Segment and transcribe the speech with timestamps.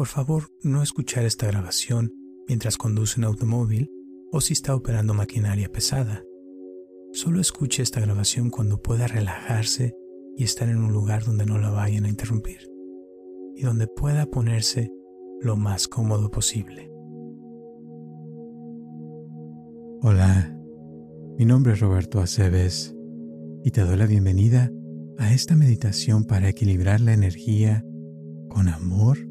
[0.00, 2.14] por favor no escuchar esta grabación
[2.48, 3.90] mientras conduce un automóvil
[4.32, 6.24] o si está operando maquinaria pesada.
[7.12, 9.92] Solo escuche esta grabación cuando pueda relajarse
[10.38, 12.60] y estar en un lugar donde no la vayan a interrumpir
[13.54, 14.90] y donde pueda ponerse
[15.42, 16.90] lo más cómodo posible.
[20.00, 20.58] Hola,
[21.36, 22.96] mi nombre es Roberto Aceves
[23.64, 24.72] y te doy la bienvenida
[25.18, 27.84] a esta meditación para equilibrar la energía
[28.48, 29.29] con amor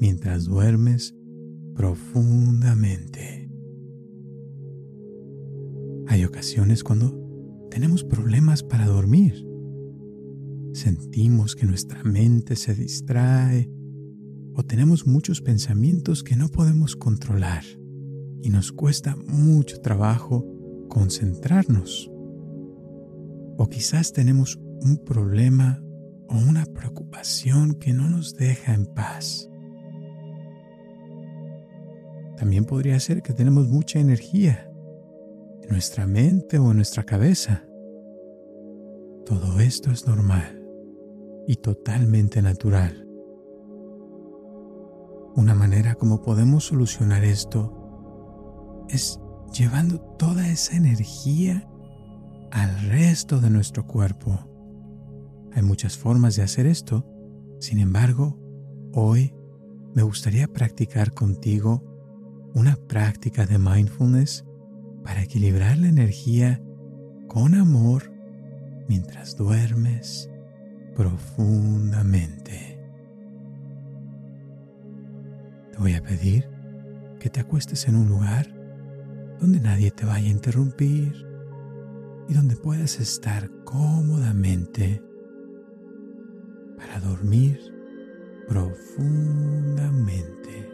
[0.00, 1.14] mientras duermes
[1.74, 3.48] profundamente.
[6.08, 7.16] Hay ocasiones cuando
[7.70, 9.46] tenemos problemas para dormir.
[10.72, 13.70] Sentimos que nuestra mente se distrae
[14.54, 17.62] o tenemos muchos pensamientos que no podemos controlar
[18.42, 20.46] y nos cuesta mucho trabajo
[20.88, 22.10] concentrarnos.
[23.56, 25.82] O quizás tenemos un problema
[26.28, 29.49] o una preocupación que no nos deja en paz.
[32.40, 34.72] También podría ser que tenemos mucha energía
[35.62, 37.66] en nuestra mente o en nuestra cabeza.
[39.26, 40.66] Todo esto es normal
[41.46, 43.06] y totalmente natural.
[45.36, 49.20] Una manera como podemos solucionar esto es
[49.52, 51.68] llevando toda esa energía
[52.52, 54.30] al resto de nuestro cuerpo.
[55.52, 57.04] Hay muchas formas de hacer esto,
[57.58, 58.38] sin embargo,
[58.94, 59.34] hoy
[59.94, 61.89] me gustaría practicar contigo
[62.54, 64.44] una práctica de mindfulness
[65.02, 66.62] para equilibrar la energía
[67.28, 68.12] con amor
[68.88, 70.28] mientras duermes
[70.96, 72.78] profundamente.
[75.72, 76.48] Te voy a pedir
[77.18, 78.54] que te acuestes en un lugar
[79.38, 81.26] donde nadie te vaya a interrumpir
[82.28, 85.02] y donde puedas estar cómodamente
[86.76, 87.58] para dormir
[88.48, 90.69] profundamente.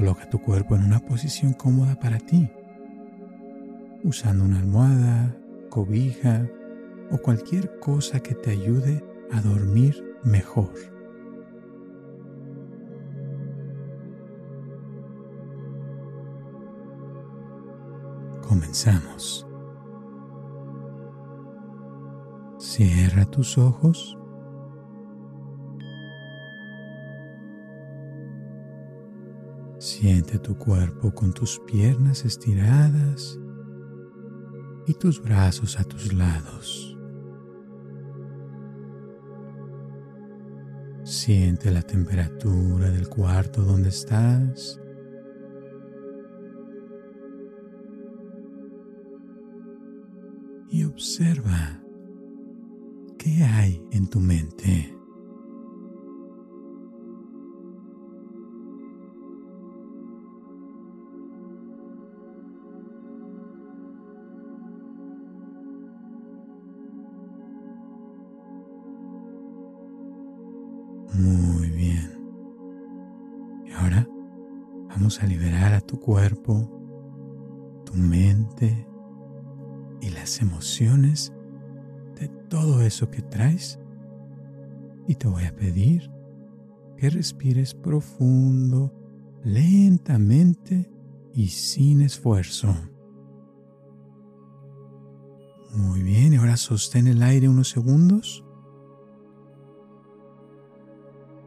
[0.00, 2.48] Coloca tu cuerpo en una posición cómoda para ti,
[4.02, 5.36] usando una almohada,
[5.68, 6.48] cobija
[7.10, 10.72] o cualquier cosa que te ayude a dormir mejor.
[18.48, 19.46] Comenzamos.
[22.58, 24.16] Cierra tus ojos
[30.00, 33.38] Siente tu cuerpo con tus piernas estiradas
[34.86, 36.96] y tus brazos a tus lados.
[41.04, 44.80] Siente la temperatura del cuarto donde estás.
[50.70, 51.84] Y observa
[53.18, 54.99] qué hay en tu mente.
[75.60, 76.68] A tu cuerpo,
[77.84, 78.86] tu mente
[80.00, 81.32] y las emociones
[82.18, 83.78] de todo eso que traes.
[85.06, 86.10] Y te voy a pedir
[86.96, 88.92] que respires profundo,
[89.44, 90.90] lentamente
[91.34, 92.74] y sin esfuerzo.
[95.74, 98.44] Muy bien, y ahora sostén el aire unos segundos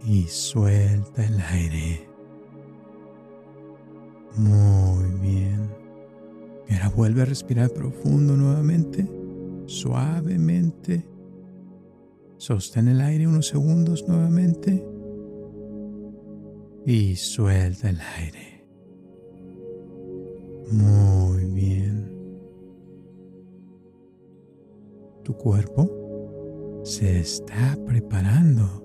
[0.05, 2.12] y suelta el aire.
[4.35, 5.69] Muy bien.
[6.67, 9.07] Y ahora vuelve a respirar profundo nuevamente,
[9.67, 11.05] suavemente.
[12.37, 14.85] Sostén el aire unos segundos nuevamente
[16.85, 18.65] y suelta el aire.
[20.71, 22.11] Muy bien.
[25.23, 28.83] Tu cuerpo se está preparando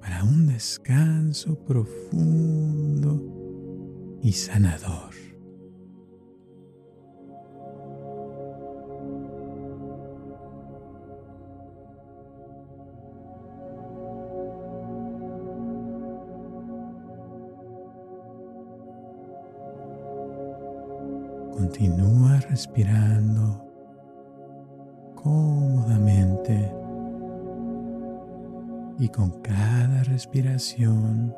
[0.00, 3.39] para un descanso profundo
[4.22, 5.10] y sanador.
[21.52, 23.64] Continúa respirando
[25.14, 26.72] cómodamente
[28.98, 31.34] y con cada respiración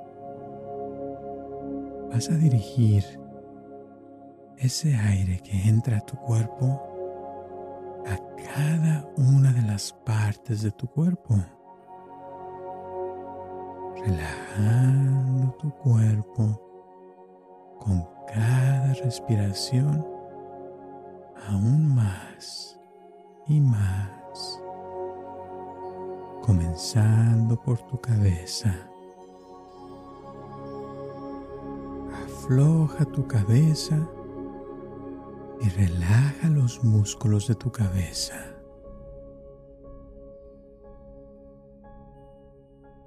[2.12, 3.02] vas a dirigir
[4.58, 6.80] ese aire que entra a tu cuerpo
[8.06, 11.36] a cada una de las partes de tu cuerpo,
[14.04, 16.60] relajando tu cuerpo
[17.80, 20.06] con cada respiración
[21.48, 22.78] aún más
[23.46, 24.60] y más,
[26.42, 28.91] comenzando por tu cabeza.
[32.42, 33.96] Afloja tu cabeza
[35.60, 38.34] y relaja los músculos de tu cabeza.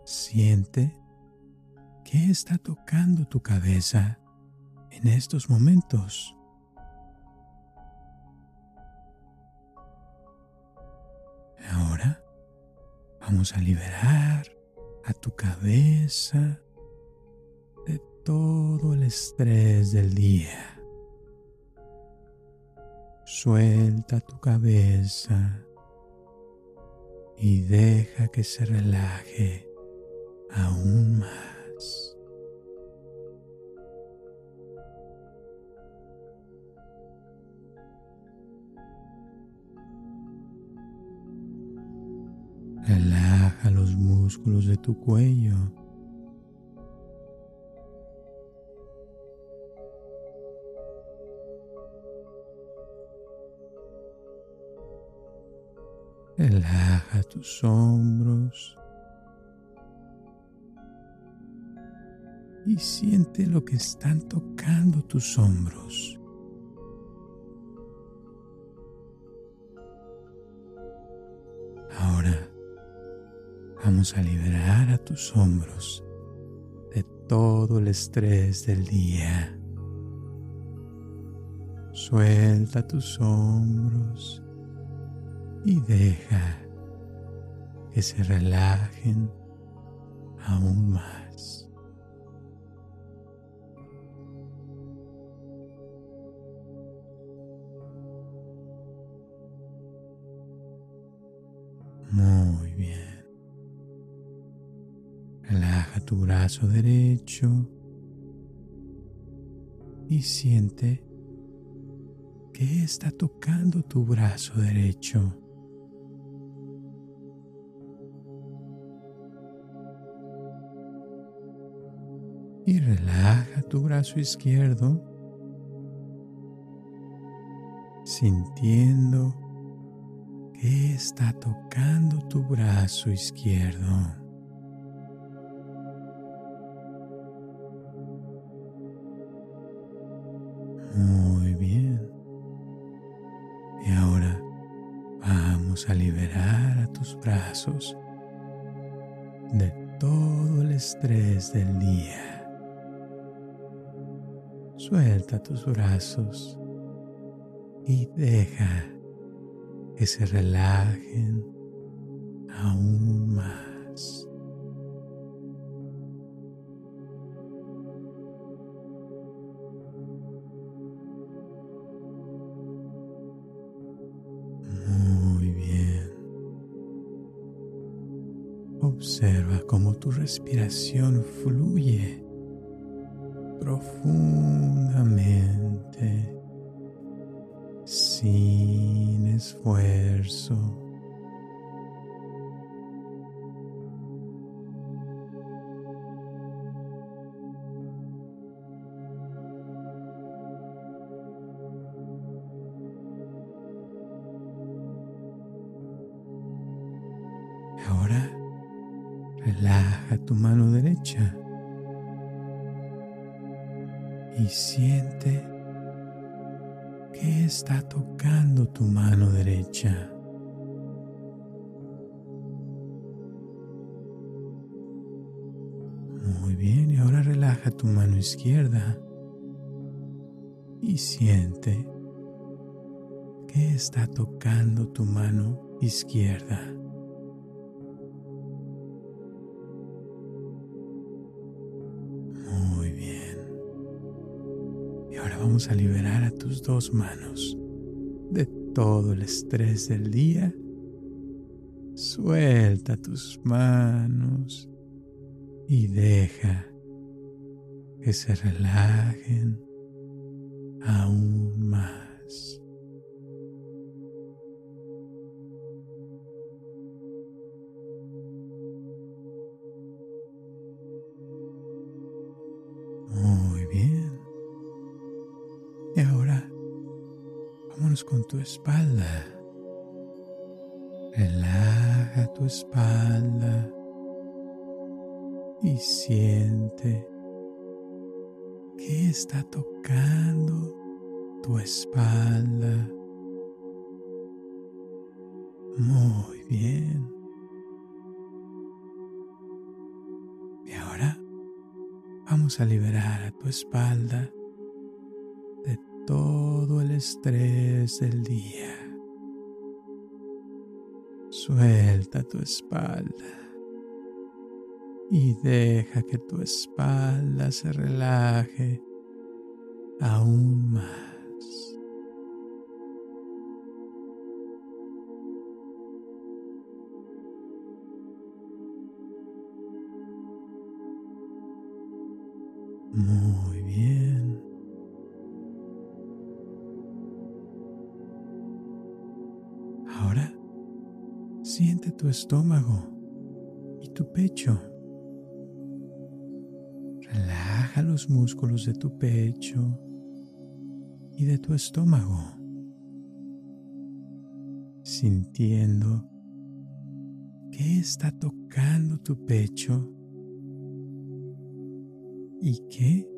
[0.06, 0.96] Siente
[2.06, 4.18] qué está tocando tu cabeza
[4.90, 6.34] en estos momentos.
[11.74, 12.24] Ahora
[13.20, 14.46] vamos a liberar
[15.04, 16.58] a tu cabeza
[18.26, 20.82] todo el estrés del día.
[23.24, 25.64] Suelta tu cabeza
[27.38, 29.70] y deja que se relaje
[30.52, 32.18] aún más.
[42.88, 45.85] Relaja los músculos de tu cuello
[56.56, 58.78] Relaja tus hombros
[62.66, 66.18] y siente lo que están tocando tus hombros.
[72.00, 72.50] Ahora
[73.84, 76.06] vamos a liberar a tus hombros
[76.94, 79.60] de todo el estrés del día.
[81.92, 84.45] Suelta tus hombros
[85.66, 86.62] y deja
[87.92, 89.32] que se relajen
[90.46, 91.68] aún más.
[102.12, 103.26] Muy bien.
[105.42, 107.50] Relaja tu brazo derecho
[110.08, 111.04] y siente
[112.54, 115.42] que está tocando tu brazo derecho.
[122.86, 125.02] Relaja tu brazo izquierdo
[128.06, 129.34] sintiendo
[130.54, 134.25] que está tocando tu brazo izquierdo.
[155.26, 156.58] Tus brazos
[157.86, 158.90] y deja
[159.98, 161.44] que se relajen
[162.50, 164.28] aún más.
[174.88, 176.12] Muy bien.
[178.82, 182.25] Observa cómo tu respiración fluye
[249.26, 250.54] estrés del día.
[251.96, 254.70] Suelta tus manos
[255.68, 256.68] y deja
[258.02, 259.60] que se relajen
[260.84, 262.05] aún más.
[278.36, 279.26] Tu espalda.
[281.14, 283.72] Relaja tu espalda
[285.62, 287.08] y siente
[288.78, 290.76] que está tocando
[291.44, 292.90] tu espalda.
[295.78, 297.10] Muy bien.
[300.66, 301.18] Y ahora
[302.30, 304.30] vamos a liberar a tu espalda
[306.06, 308.76] todo el estrés del día.
[311.30, 313.46] Suelta tu espalda
[315.12, 318.82] y deja que tu espalda se relaje
[320.00, 321.76] aún más.
[332.94, 333.55] Muy
[339.96, 340.34] Ahora
[341.44, 344.60] siente tu estómago y tu pecho.
[347.00, 349.80] Relaja los músculos de tu pecho
[351.12, 352.20] y de tu estómago,
[354.84, 356.10] sintiendo
[357.52, 359.90] que está tocando tu pecho
[362.42, 363.10] y que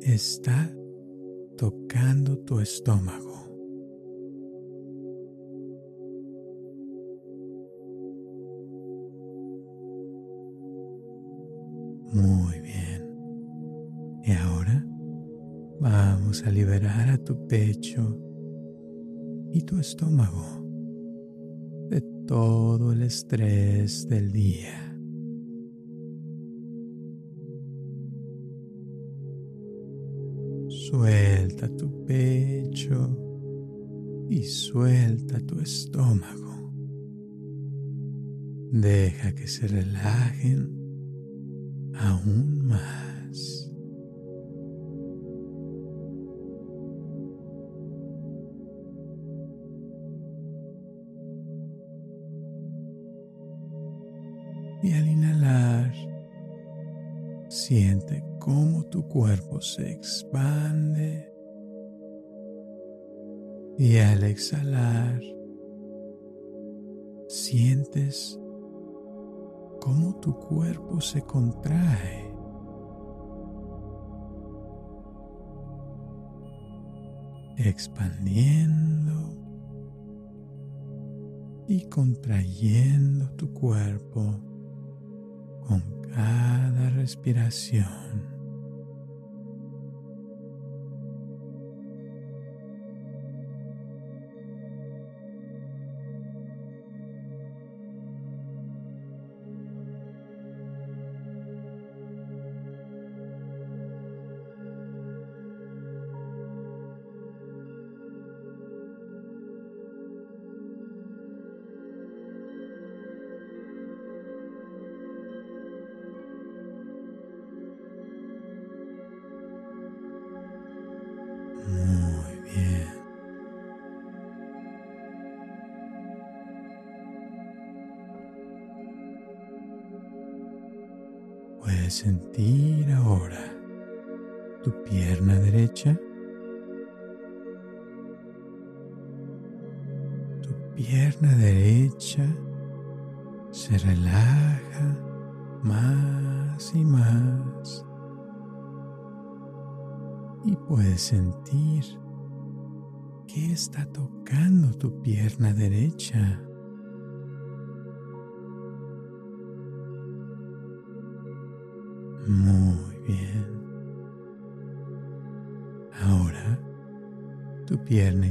[0.00, 0.74] está
[1.58, 3.31] tocando tu estómago.
[16.44, 18.18] A liberar a tu pecho
[19.52, 20.44] y tu estómago
[21.88, 24.98] de todo el estrés del día.
[30.68, 33.18] Suelta tu pecho
[34.28, 36.72] y suelta tu estómago.
[38.72, 40.82] Deja que se relajen
[41.94, 43.01] aún más.
[59.74, 61.32] Se expande.
[63.78, 65.20] Y al exhalar,
[67.26, 68.38] sientes
[69.80, 72.30] cómo tu cuerpo se contrae.
[77.56, 79.12] Expandiendo
[81.66, 84.20] y contrayendo tu cuerpo
[85.66, 85.80] con
[86.12, 88.41] cada respiración.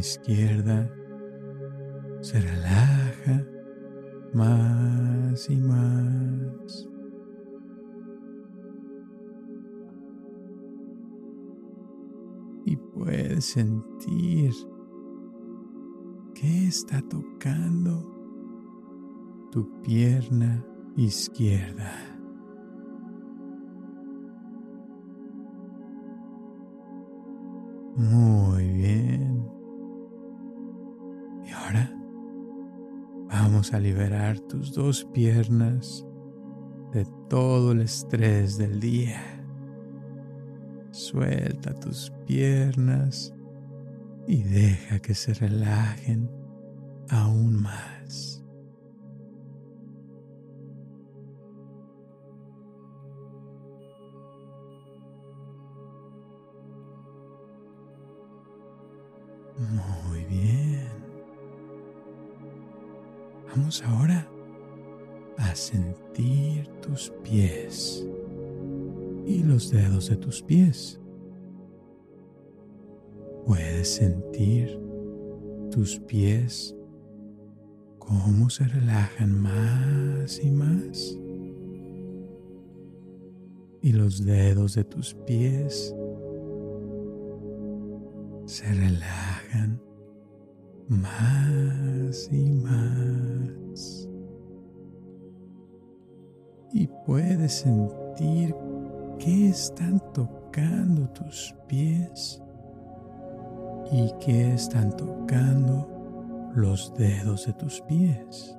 [0.01, 0.91] Izquierda
[2.22, 3.46] se relaja
[4.34, 6.89] más y más.
[12.65, 14.53] Y puedes sentir
[16.34, 18.08] que está tocando
[19.51, 20.65] tu pierna
[20.96, 22.12] izquierda.
[33.28, 36.06] Vamos a liberar tus dos piernas
[36.92, 39.22] de todo el estrés del día.
[40.92, 43.34] Suelta tus piernas
[44.28, 46.30] y deja que se relajen
[47.10, 48.44] aún más.
[59.58, 60.61] Muy bien.
[63.53, 64.29] Vamos ahora
[65.38, 68.08] a sentir tus pies
[69.25, 71.01] y los dedos de tus pies.
[73.46, 74.79] Puedes sentir
[75.70, 76.74] tus pies
[78.00, 81.17] cómo se relajan más y más.
[83.81, 85.93] Y los dedos de tus pies
[88.46, 89.81] se relajan
[90.91, 94.10] más y más.
[96.74, 98.55] Y puedes sentir
[99.17, 102.41] que están tocando tus pies
[103.91, 108.57] y que están tocando los dedos de tus pies.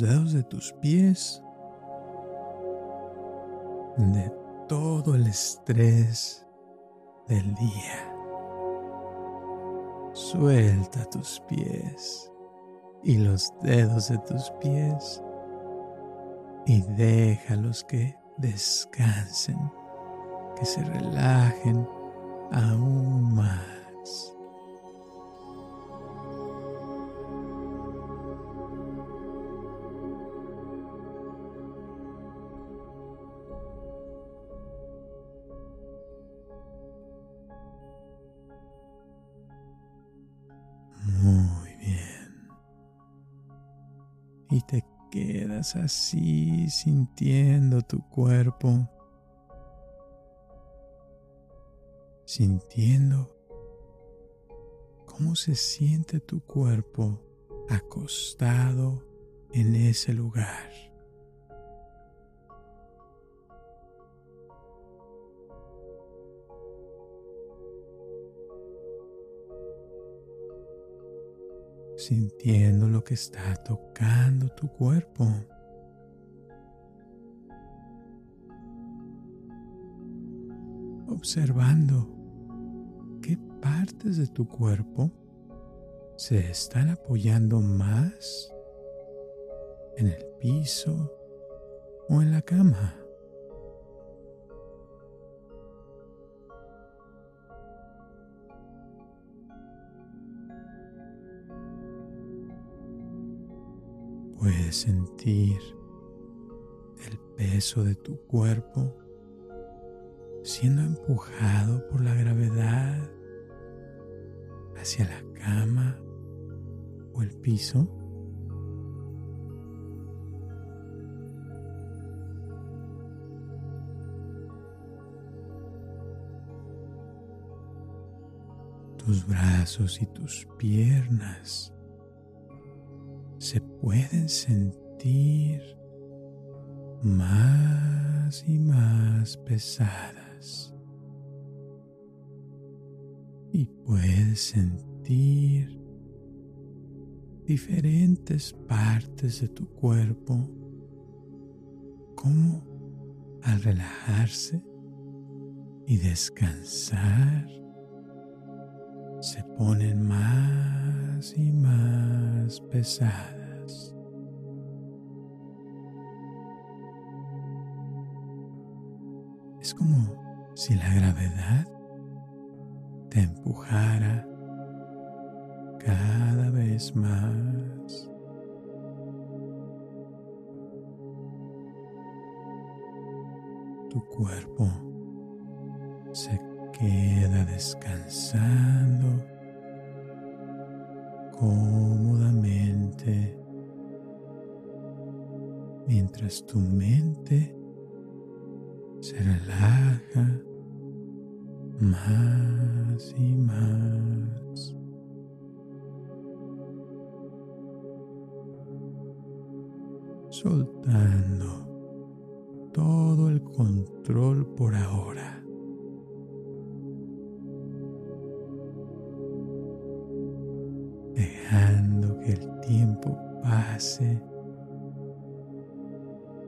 [0.00, 1.42] Dedos de tus pies
[3.96, 4.32] de
[4.68, 6.46] todo el estrés
[7.26, 8.14] del día.
[10.12, 12.30] Suelta tus pies
[13.02, 15.22] y los dedos de tus pies
[16.66, 19.58] y déjalos que descansen,
[20.56, 21.88] que se relajen
[22.52, 24.37] aún más.
[45.10, 48.88] Quedas así sintiendo tu cuerpo,
[52.24, 53.34] sintiendo
[55.06, 57.20] cómo se siente tu cuerpo
[57.68, 59.04] acostado
[59.52, 60.87] en ese lugar.
[72.08, 75.30] Sintiendo lo que está tocando tu cuerpo.
[81.06, 82.08] Observando
[83.20, 85.10] qué partes de tu cuerpo
[86.16, 88.50] se están apoyando más
[89.98, 91.12] en el piso
[92.08, 92.96] o en la cama.
[104.72, 105.58] Sentir
[107.06, 108.94] el peso de tu cuerpo
[110.42, 113.10] siendo empujado por la gravedad
[114.76, 115.98] hacia la cama
[117.14, 117.88] o el piso.
[128.98, 131.72] Tus brazos y tus piernas
[133.38, 135.62] se pueden sentir
[137.02, 140.74] más y más pesadas.
[143.52, 145.80] Y puedes sentir
[147.46, 150.36] diferentes partes de tu cuerpo
[152.14, 152.66] como
[153.42, 154.62] al relajarse
[155.86, 157.48] y descansar
[159.20, 160.77] se ponen más
[161.18, 163.92] y más pesadas.
[169.60, 170.14] Es como
[170.54, 171.66] si la gravedad
[173.10, 174.28] te empujara
[175.80, 178.08] cada vez más.
[183.90, 184.68] Tu cuerpo
[186.12, 186.40] se
[186.72, 189.37] queda descansando
[191.38, 193.38] cómodamente
[195.86, 197.54] mientras tu mente
[199.00, 200.40] se relaja
[201.80, 204.74] más y más.
[210.30, 211.66] Soltando
[212.72, 215.37] todo el control por ahora.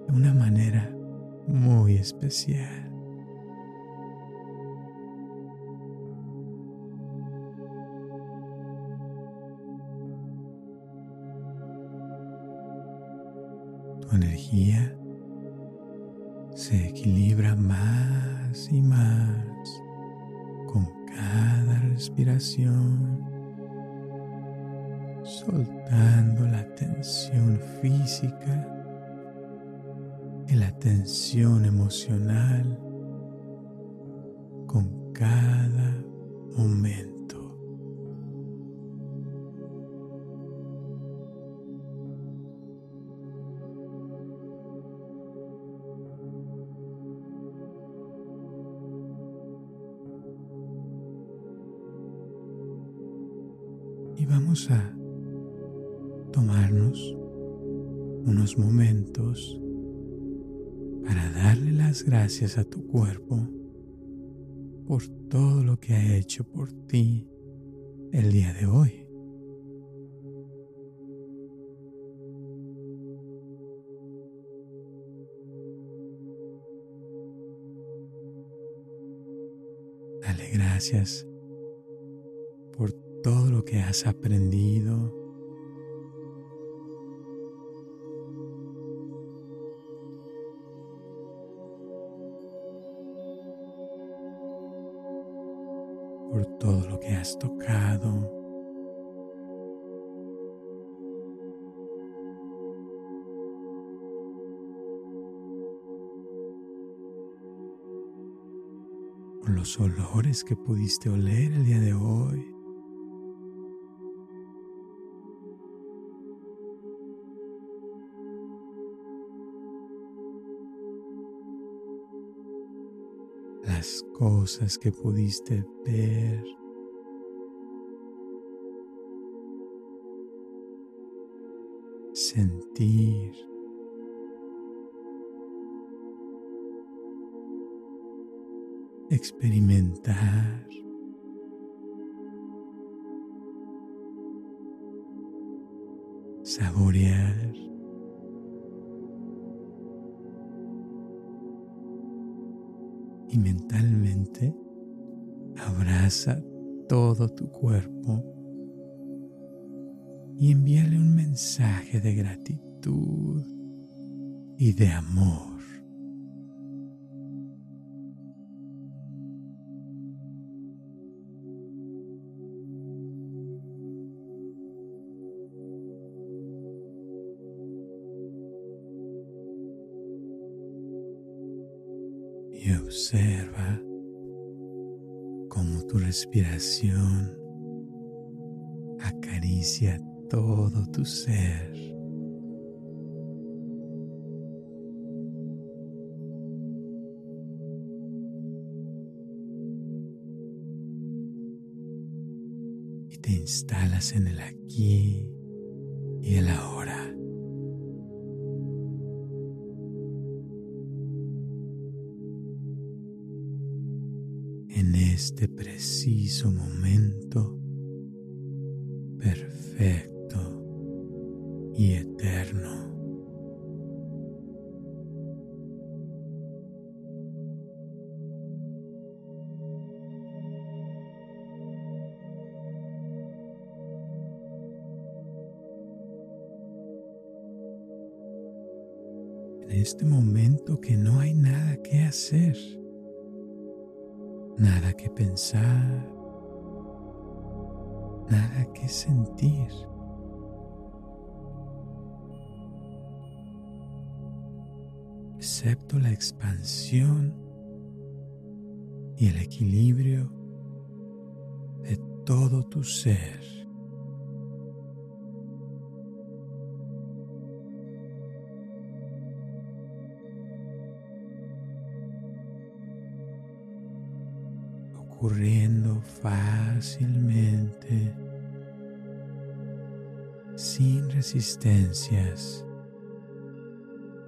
[0.07, 0.91] de una manera
[1.47, 2.90] muy especial.
[80.93, 81.25] Gracias
[82.77, 82.91] por
[83.23, 84.60] todo lo que has aprendido.
[110.45, 112.55] que pudiste oler el día de hoy.
[123.65, 126.45] Las cosas que pudiste ver.
[132.13, 133.50] Sentir.
[139.11, 140.67] experimentar.
[146.43, 147.53] Saborear.
[153.29, 154.53] Y mentalmente
[155.57, 156.43] abraza
[156.89, 158.25] todo tu cuerpo
[160.37, 163.45] y envíale un mensaje de gratitud
[164.57, 165.50] y de amor.
[186.21, 187.35] respiración
[189.01, 191.80] acaricia todo tu ser.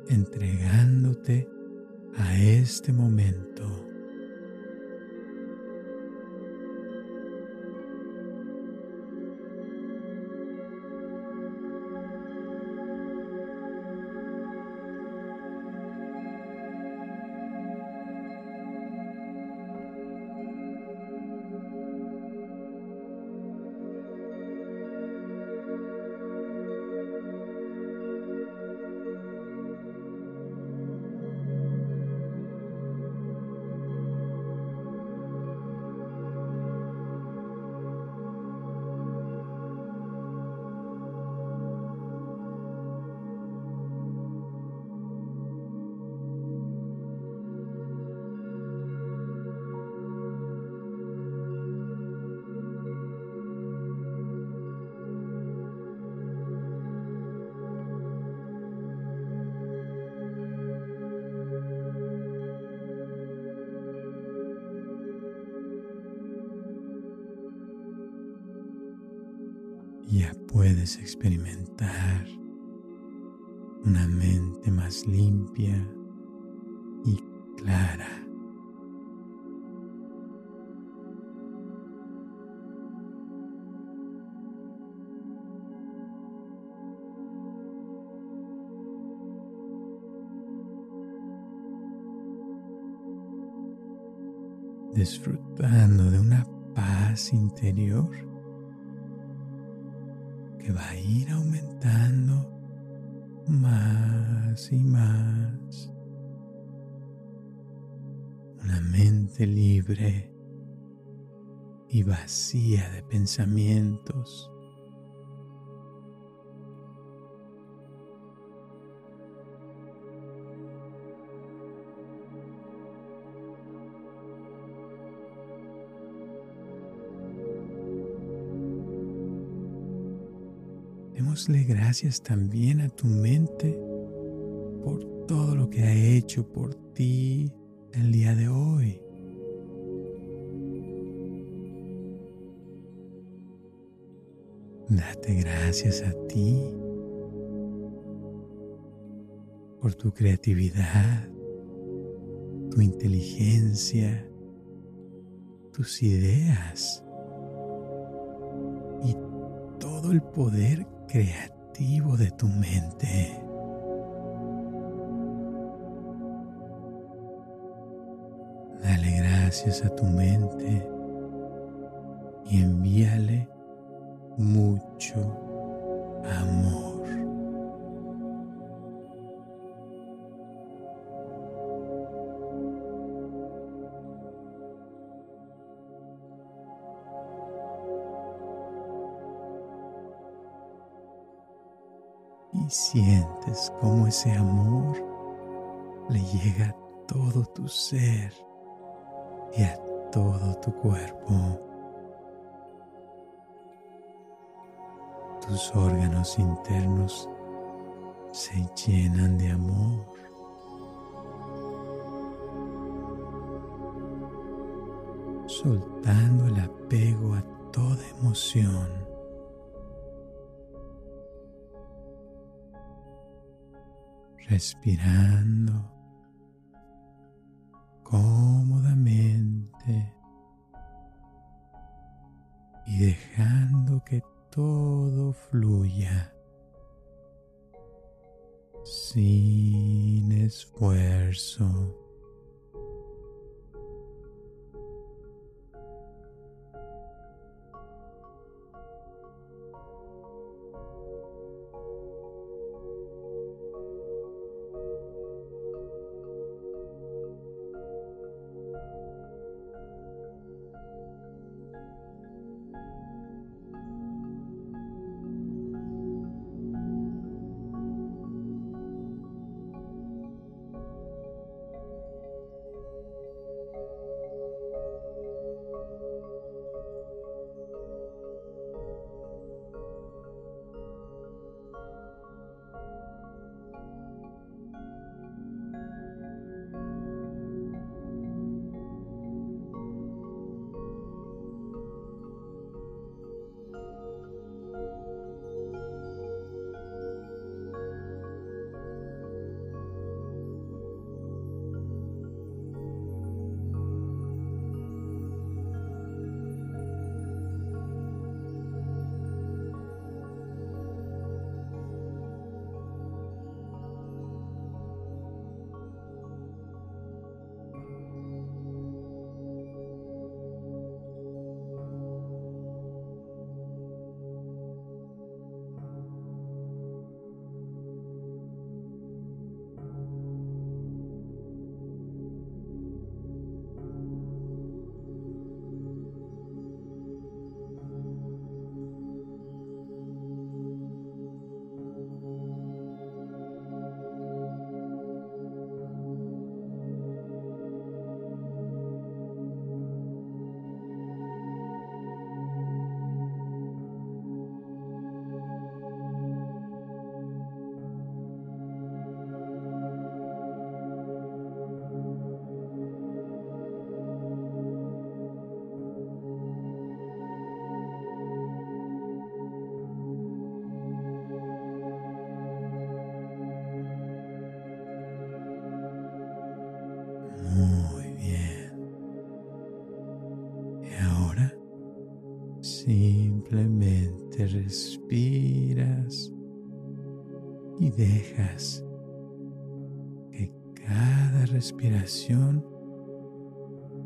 [0.08, 1.48] entregándote
[70.08, 72.26] ya puedes experimentar
[73.84, 75.86] una mente más limpia
[77.04, 77.18] y
[77.56, 78.22] clara.
[94.94, 98.31] disfrutando de una paz interior
[100.72, 102.52] va a ir aumentando
[103.46, 105.92] más y más.
[108.62, 110.32] Una mente libre
[111.88, 114.51] y vacía de pensamientos.
[131.42, 133.76] Démosle gracias también a tu mente
[134.84, 137.52] por todo lo que ha hecho por ti
[137.94, 139.02] el día de hoy.
[144.88, 146.62] Date gracias a ti
[149.80, 151.28] por tu creatividad,
[152.70, 154.30] tu inteligencia,
[155.72, 157.02] tus ideas
[159.02, 159.16] y
[159.80, 163.38] todo el poder creativo de tu mente.
[168.82, 170.88] Dale gracias a tu mente
[172.48, 173.46] y envíale
[174.38, 175.20] mucho
[176.24, 176.91] amor.
[192.72, 194.96] Sientes cómo ese amor
[196.08, 198.32] le llega a todo tu ser
[199.56, 199.76] y a
[200.10, 201.60] todo tu cuerpo.
[205.46, 207.28] Tus órganos internos
[208.32, 210.12] se llenan de amor.
[215.46, 219.11] soltando el apego a toda emoción.
[224.52, 225.72] Respirando
[228.02, 229.14] cómodamente
[232.86, 236.34] y dejando que todo fluya
[238.84, 242.01] sin esfuerzo.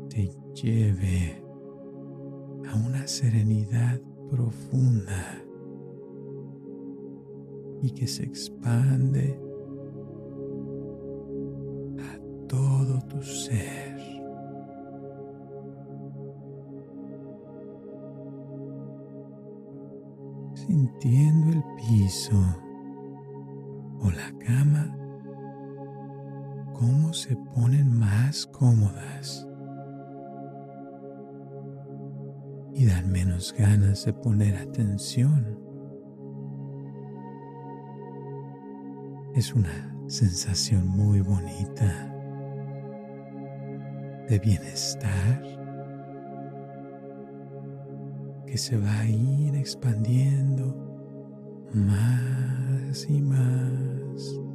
[0.07, 1.43] Te lleve
[2.69, 5.43] a una serenidad profunda
[7.81, 9.26] y que se expande
[34.07, 35.59] de poner atención.
[39.35, 42.15] Es una sensación muy bonita
[44.29, 45.41] de bienestar
[48.45, 50.73] que se va a ir expandiendo
[51.73, 54.46] más y más.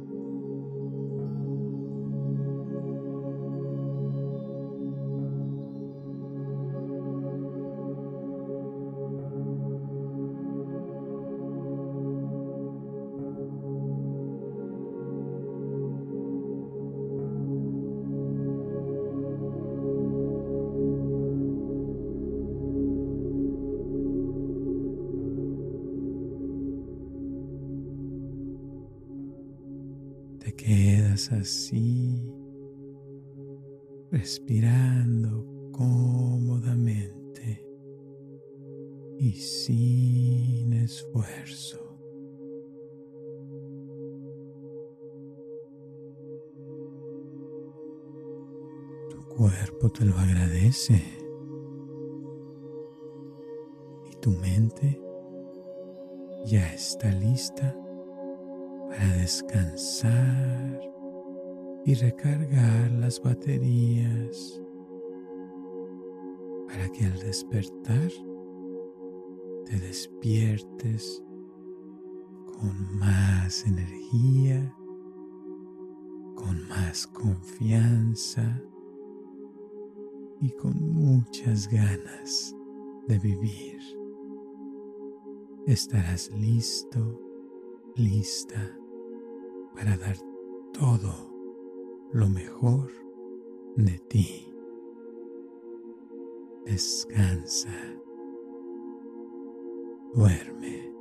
[72.45, 74.75] Con más energía,
[76.35, 78.61] con más confianza
[80.41, 82.55] y con muchas ganas
[83.07, 83.79] de vivir.
[85.65, 87.21] Estarás listo,
[87.95, 88.77] lista
[89.75, 90.17] para dar
[90.73, 91.33] todo
[92.11, 92.91] lo mejor
[93.75, 94.53] de ti.
[96.65, 98.02] Descansa.
[100.15, 100.92] Duerme.